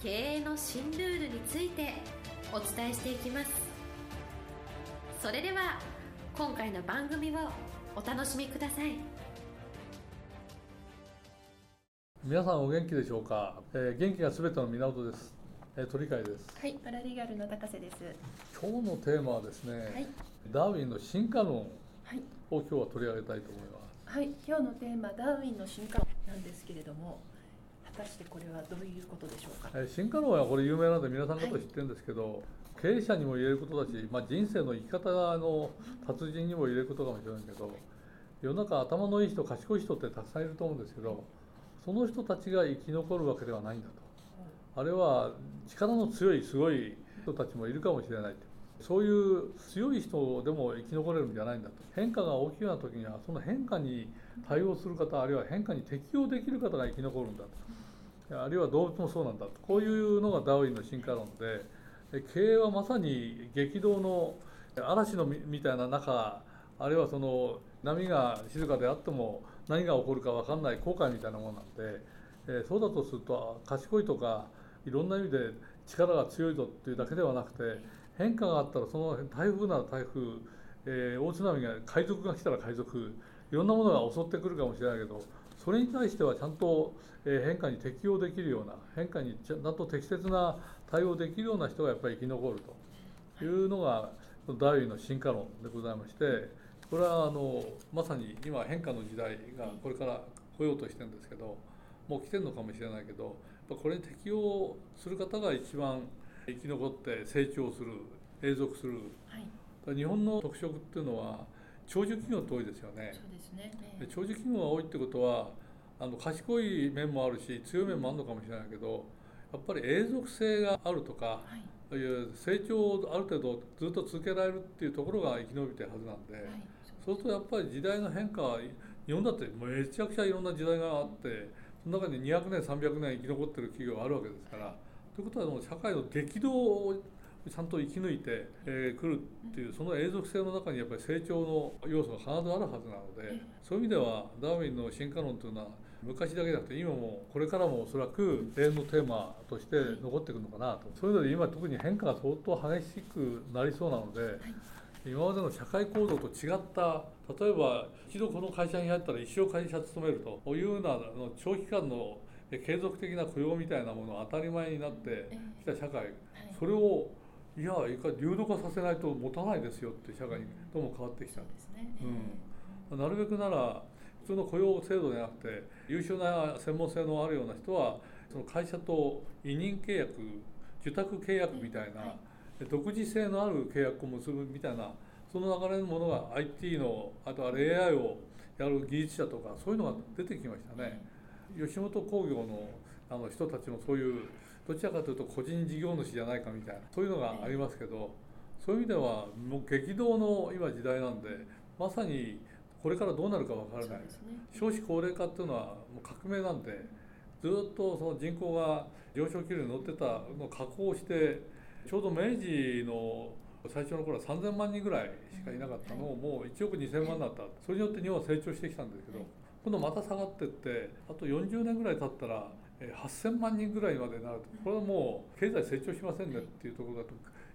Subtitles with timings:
[0.00, 1.92] 経営の新ルールについて
[2.52, 3.50] お伝えしていきます。
[5.20, 5.80] それでは
[6.36, 7.34] 今回の番組を
[7.96, 8.92] お楽しみください。
[12.22, 15.34] 皆さんお元気でしょうか、えー、元気がすべての源です、
[15.76, 16.46] えー、鳥飼です。
[16.60, 17.96] はいパラリーガルの高瀬です。
[18.62, 20.06] 今日のテーマはですね、はい、
[20.52, 21.66] ダーウィンの進化論を
[22.52, 24.16] 今日は取り上げたいと思います。
[24.16, 27.18] はい今日のテーマダーウィンの進化論なんですけれども
[27.98, 32.42] 果たしてこれはどういうことでしょうか、え、進化論はこれ有名なんで皆さん方知ってるんですけど、はい、
[32.80, 35.70] 経営者にも言えることだし、まあ、人生の生き方の
[36.06, 37.70] 達人にも言えることかもしれないけど
[38.40, 41.24] 世の中頭のいい人賢い人ってたくさんいると思うんですけど
[41.84, 43.92] その人たちが生き残るわけではないんだと。
[44.80, 45.32] あれは
[45.66, 48.84] 力の強いすごい人たちもいるかもしれないと。
[48.84, 51.74] そういう強い人でも生き残れるんじゃないんだと。
[51.96, 54.08] 変化が大きいような時にはその変化に
[54.46, 57.50] 対応する方あるいは変化に適応できる方が生き残るんだと。
[58.30, 59.52] あるいは動物もそうなんだと。
[59.62, 61.64] こういうのがダーウィンの進化論で
[62.34, 64.34] 経営はまさに激動の
[64.82, 66.42] 嵐のみたいな中
[66.78, 72.02] あるいはその波が静かであっても何が起こるか分かんない後悔みたいなものなんで、
[72.48, 74.46] えー、そうだとすると賢いとか
[74.86, 75.38] いろんな意味で
[75.86, 77.82] 力が強いぞっていうだけではなくて
[78.16, 80.20] 変化があったらその台風なら台風、
[80.86, 83.14] えー、大津波が海賊が来たら海賊
[83.50, 85.22] いろんなものが襲ってくるかもしれないけど
[85.68, 86.94] それに対してはちゃんと
[87.26, 90.56] 変化に適応できるような変化にちゃんと適切な
[90.90, 92.60] 対応できるような人がやっぱり生き残る
[93.38, 93.44] と。
[93.44, 94.10] いうのが
[94.48, 96.24] ダーウィンの進化論でございまして
[96.88, 100.22] これはあのまさに今変化の時代がこれから
[100.56, 101.58] 来ようとしてるんですけど
[102.08, 103.36] もう来てるのかもしれないけど
[103.68, 106.00] これに適応する方が一番
[106.46, 107.92] 生き残って成長する
[108.42, 108.94] 永続する、
[109.84, 111.44] はい、日本の特色っていうのは
[111.88, 113.12] 長寿企業って多いですよね。
[113.56, 115.48] ね、長寿企業が多いってことは
[116.00, 119.04] あの賢い面もあるし強い面もあるのかもしれないけど
[119.52, 121.42] やっぱり永続性があるとか、は
[121.92, 126.44] い、いう成長をある程度ずっと続けられるっていうところが生き延びてるはずなんで、はい、
[127.04, 128.60] そうするとやっぱり時代の変化は
[129.06, 131.50] 日本だってめちゃくちゃいろんな時代があって
[131.82, 134.74] その中に200年300年生き残ってる企業があるわけですから。
[135.16, 137.02] ということはもう社会の激動を
[137.48, 139.20] ちゃんと生き抜いてく、えー、る
[139.50, 145.68] っていうその永続性の中にやっぱり成長の要素が必ずあるはずなのでそういう意味ではダーウィンの進化論というのは
[146.02, 150.88] 昔だけじゃなくて今もこれからもおそらく永遠のテーマとして残っていくのかなと。
[150.94, 154.68] そういうので今特に変化が相当激しくなりそうなので。
[155.06, 157.04] 今までの社会構造と違った
[157.40, 160.98] 例えば一度この会社に入ったら一生会社勤めるというような
[161.42, 162.18] 長期間の
[162.50, 165.28] 継続的な雇用みたいなものが当たり前になって
[165.60, 166.14] きた社会、
[166.58, 167.08] それを
[167.58, 167.74] いや
[168.20, 171.40] 流動化させないと持たないですよって社会にどうも変わってきた。
[171.40, 171.92] んです、ね。
[172.90, 173.82] うん、なるべくなら
[174.22, 177.96] 普通の雇用制度じゃなくて優秀な専門性のあるような人は
[178.30, 180.12] その会社と委任契約
[180.82, 182.14] 受託契約みたいな、
[182.70, 184.92] 独自性のある契約を結ぶみたいな
[185.32, 188.18] その流れのものが IT のあとは AI を
[188.56, 191.00] やる技術者とかそういうのが出てきましたね。
[191.58, 192.68] 吉本興業の
[193.10, 194.22] あの人たちもそういう
[194.66, 198.10] どちらかというと個人事業主じゃないかみたいなそういうのがありますけど
[198.64, 201.28] そういう意味ではもう激動の今時代なんで
[201.78, 202.40] まさに
[202.82, 204.04] これからどうなるか分からない、ね、
[204.52, 206.84] 少子高齢化っていうのはもう革命なんで
[207.42, 210.04] ずっとその人口が上昇気流に乗ってた
[210.38, 211.40] のを加工して
[211.88, 213.30] ちょうど明治の
[213.72, 217.42] 最初の頃は3000万人ぐらいしかいなかったのをもう1億2000万になった。
[217.64, 219.26] それによって日本は成長してきたんですけど
[219.64, 222.48] 今度また下がってってあと40年ぐらい経ったら
[222.80, 227.14] 8000万人ぐらいまでになるとこれはもう経済成長しませんねっていうところだと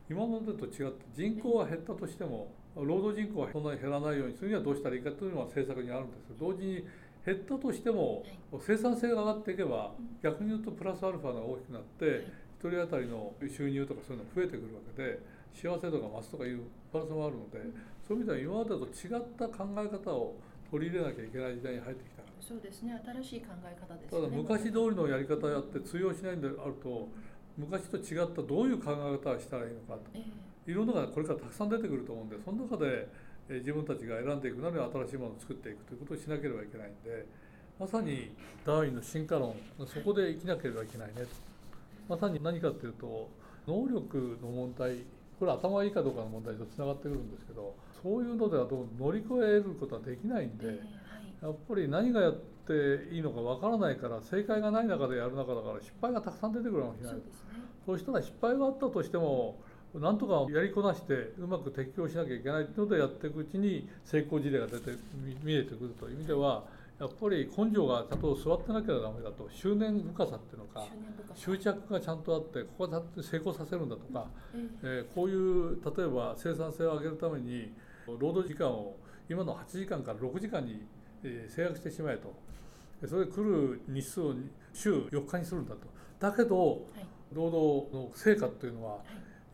[0.09, 6.85] 今までと違って人口は減ったとしても労働人口はそんなに減らないようにするにはどうしたらいいかというのは政策にあるんですけど同時に
[7.25, 8.23] 減ったとしても
[8.59, 12.27] 生産性が上がっていけば逆に言うとプラスアルファが大きくなって
[12.61, 15.19] 1人当たりの収入とかそういうのが増えてくるわけで
[15.53, 16.61] 幸せ度が増すとかいう
[16.91, 17.59] プラスもあるので
[18.05, 20.35] そういう意味では今までと違った考え方を
[20.69, 22.99] 取り入れなきゃいけない時代に入ってきたそうですね。
[23.23, 27.07] 新しい考え方です、ね、ただ昔通りのやり方やって通用しないんであると
[27.57, 33.07] 昔と違ったどういう考え方をしたらいいのかと、えー、いろんなのがこれからたくさん出てくると思うんでその中で
[33.49, 37.25] 自分たちが選んでいくなり新しいものを作っていくということをしなければいけないんで
[37.79, 38.31] まさに
[38.65, 39.55] ダーウィンの進化論
[39.87, 41.27] そこで生きなければいけないねと。
[42.09, 43.29] まさに何かっていうと
[43.67, 44.97] 能力の問題
[45.43, 50.79] これ頭がいいかどうかの問題とつながってくるんですけどそういうのではどう乗り越えることはできないんで、
[51.41, 57.15] やっぱり何がやっていいのかわからないから正解がない中でやる中だから失敗がたくさん出てくるかもしれない。
[57.85, 59.59] そうしたら失敗があったとしても
[59.95, 64.91] なんとかやりこなしてうまく適応しなきゃいけないっていうのでやっていくうちに成功事例が出て
[65.43, 66.63] 見えてくるという意味では
[67.03, 70.87] やっぱり根性がちゃんと座ってなきゃダメだと執念深さっていうのか
[71.35, 74.27] 執着がちゃんとあってここは成功させるんだとか、
[74.83, 77.73] えー、こういう例えば生産性を上げるために
[78.07, 78.95] 労働時間を
[79.29, 80.83] 今の8時間から6時間に
[81.21, 82.33] 制約してしまえと。
[83.05, 84.33] それで来る日数を
[84.73, 85.87] 週4日にするんだと。
[86.19, 86.85] だけど、
[87.33, 88.99] 労働の成果っていうのは、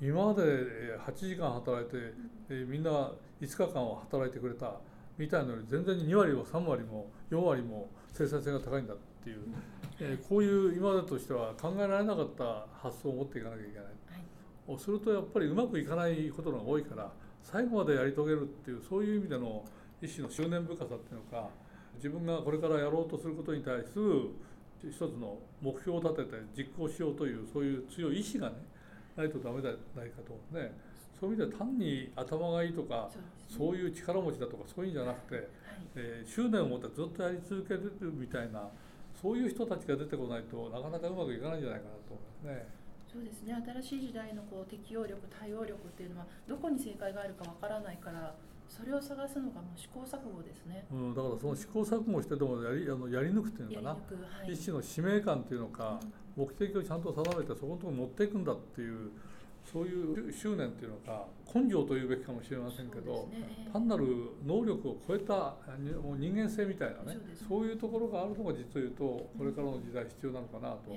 [0.01, 2.13] 今まで8時間働いて、
[2.65, 3.11] みんな
[3.41, 4.73] 5日間は働いてくれた
[5.19, 9.39] みたいなのより全然2割も3割も4割も生産性が高いんだっていう、
[9.99, 17.11] えー、こういう今までとしては考えられなかった発想を持っていかなきゃいけない、はい、するとやっぱりうまくいかないことが多いから
[17.43, 19.65] 最後までやり遂げるっていうそういう意味での
[20.01, 21.49] 一種の執念深さっていうのか
[21.95, 24.29] 自分がこれからやろうとすることに対する
[24.89, 28.55] 一つの目標を立てて実行しようというそういう強い意志がね
[29.17, 30.71] ないとダメじゃないかとね
[31.19, 33.09] そういう意味では単に頭がいいとか
[33.47, 35.45] そう,、いう力持ちだとかそういうんじゃなくて、はい、
[35.95, 38.69] えー、執念を持ってずっとやり続けるみたいな
[39.21, 42.79] そういう人たちが出てこないとなかなかうまくいかないんじゃないかなと思いますね。
[43.11, 43.57] そうですね。
[43.81, 48.35] 新しい時代のこう適応力対応力っていうのはどこに正解があるかわからないから
[48.69, 53.97] それを探すのがもう試行錯誤ですね、うん、だからその試行錯誤してでもやりあのやり抜くっていうのかな、は
[54.47, 55.99] い、一種の使命感っていうのか、
[56.37, 59.09] うん、目的をちゃんと定めてそこのところに持っていくんだっていう
[59.71, 64.05] そういう執念っていうのか根性というべきかもしれませんけど、ね、単なる
[64.45, 65.33] 能力を超えた
[66.01, 70.95] もう人間性みたいなねそういうところがあるのが実を言うとこれからの時代必要なのかなと。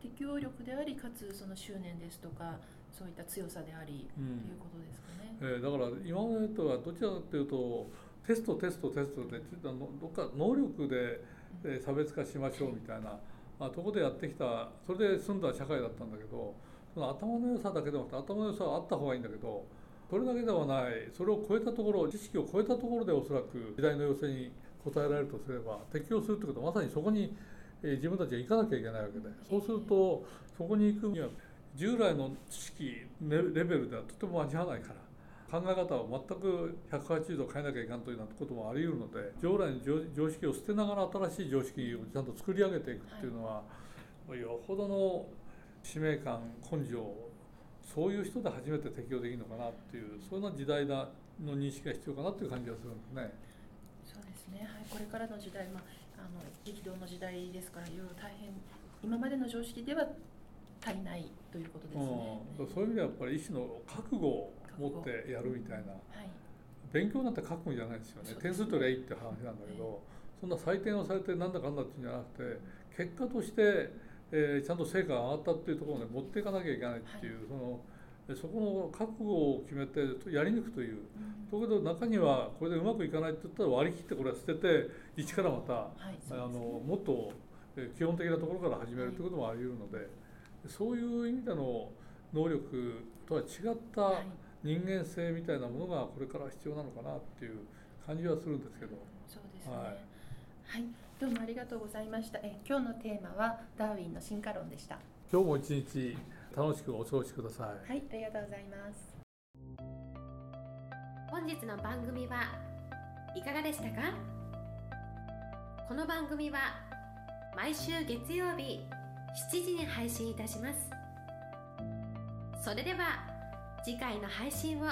[0.00, 2.54] 適応力でありかつその執念ですとか
[2.92, 5.36] そういった強さであり、うん、ということですかね。
[5.40, 7.90] えー、だから今までとはどちらかというと
[8.24, 11.20] テストテストテストでどっか能力で、
[11.64, 13.18] え差別化しましょうみたいな、
[13.58, 16.54] まあ、とこでやってきたそれで済んだ社会だったんだけど
[16.98, 19.64] その頭の良さだけでも頭の良さはあった方がいいんだけど
[20.10, 24.50] それだけではないそれを超えたところ知識を超えたところでおそらく時代の要請に
[24.84, 27.36] 応えられるとすれば適応するということはまさにそこに
[27.82, 31.28] 自分たちが行かなきゃいけないわけでそうするとそこに行くには
[31.76, 35.08] 従来の知識レベルではとても間に合わないから。
[35.50, 39.80] 考え方を全く180度変えなきゃいけないというようなこともあり得るので従来の
[40.14, 43.62] 常識を捨てながら新しい常識をちゃんと作り上げていくっていうのは、
[44.28, 45.24] はい、よほどの
[45.82, 46.40] 使命感
[46.70, 46.98] 根性
[47.82, 51.08] そういう人で初めて適用できるのかなっていうそんな時代だ
[51.42, 53.32] の認識が必要かなという感じがするんですね。
[54.04, 55.82] そうですね、はい、これからの時代、まあ、
[56.18, 58.50] あの激動の時代ですからいろいろ大変
[59.02, 60.06] 今までの常識では
[60.84, 62.42] 足りないということですね。
[62.58, 66.28] うん、そういう意味ではやっぱり一種の覚悟を持ってやるみたいな、はい、
[66.92, 68.34] 勉強なんて覚悟じゃないですよね。
[68.40, 70.00] 点数取りゃいいって話なんだけど、
[70.40, 72.60] そんな採点をされてなんだかんだっていうんじゃなくて
[72.96, 73.90] 結果として
[74.30, 77.80] えー、ちゃんと成果が上がったっていうところに持っていかなきゃいけないっていう、はい、その
[78.36, 80.98] そこの覚悟を決めてやり抜くという、
[81.50, 87.32] うん、だけど中にはこれでうまくいかないって言ったら割り切ってこれは捨てて一からまた、はい、あのもっと
[87.96, 90.06] 基本的なところから始めるということもあり得るので、はい、
[90.66, 91.88] そういう意味での
[92.34, 93.46] 能力とは違っ
[93.94, 94.22] た
[94.62, 97.60] 人間性みたいなものがこれから必要なのかなっていう
[98.04, 98.96] 感じはするんですけど。
[99.26, 99.82] そうですね、は
[100.78, 102.38] いどうもありがとうございました。
[102.38, 104.98] え今日のテーマはダーウィンの進化論でした。
[105.32, 106.16] 今日も一日
[106.56, 107.90] 楽しくお過ごしください。
[107.90, 109.18] はいありがとうございます。
[111.30, 112.42] 本日の番組は
[113.34, 114.14] いかがでしたか？
[115.88, 116.58] この番組は
[117.56, 118.80] 毎週月曜日
[119.52, 120.88] 7時に配信いたします。
[122.62, 123.24] それでは
[123.84, 124.84] 次回の配信を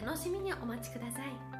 [0.00, 1.51] 楽しみにお待ちください。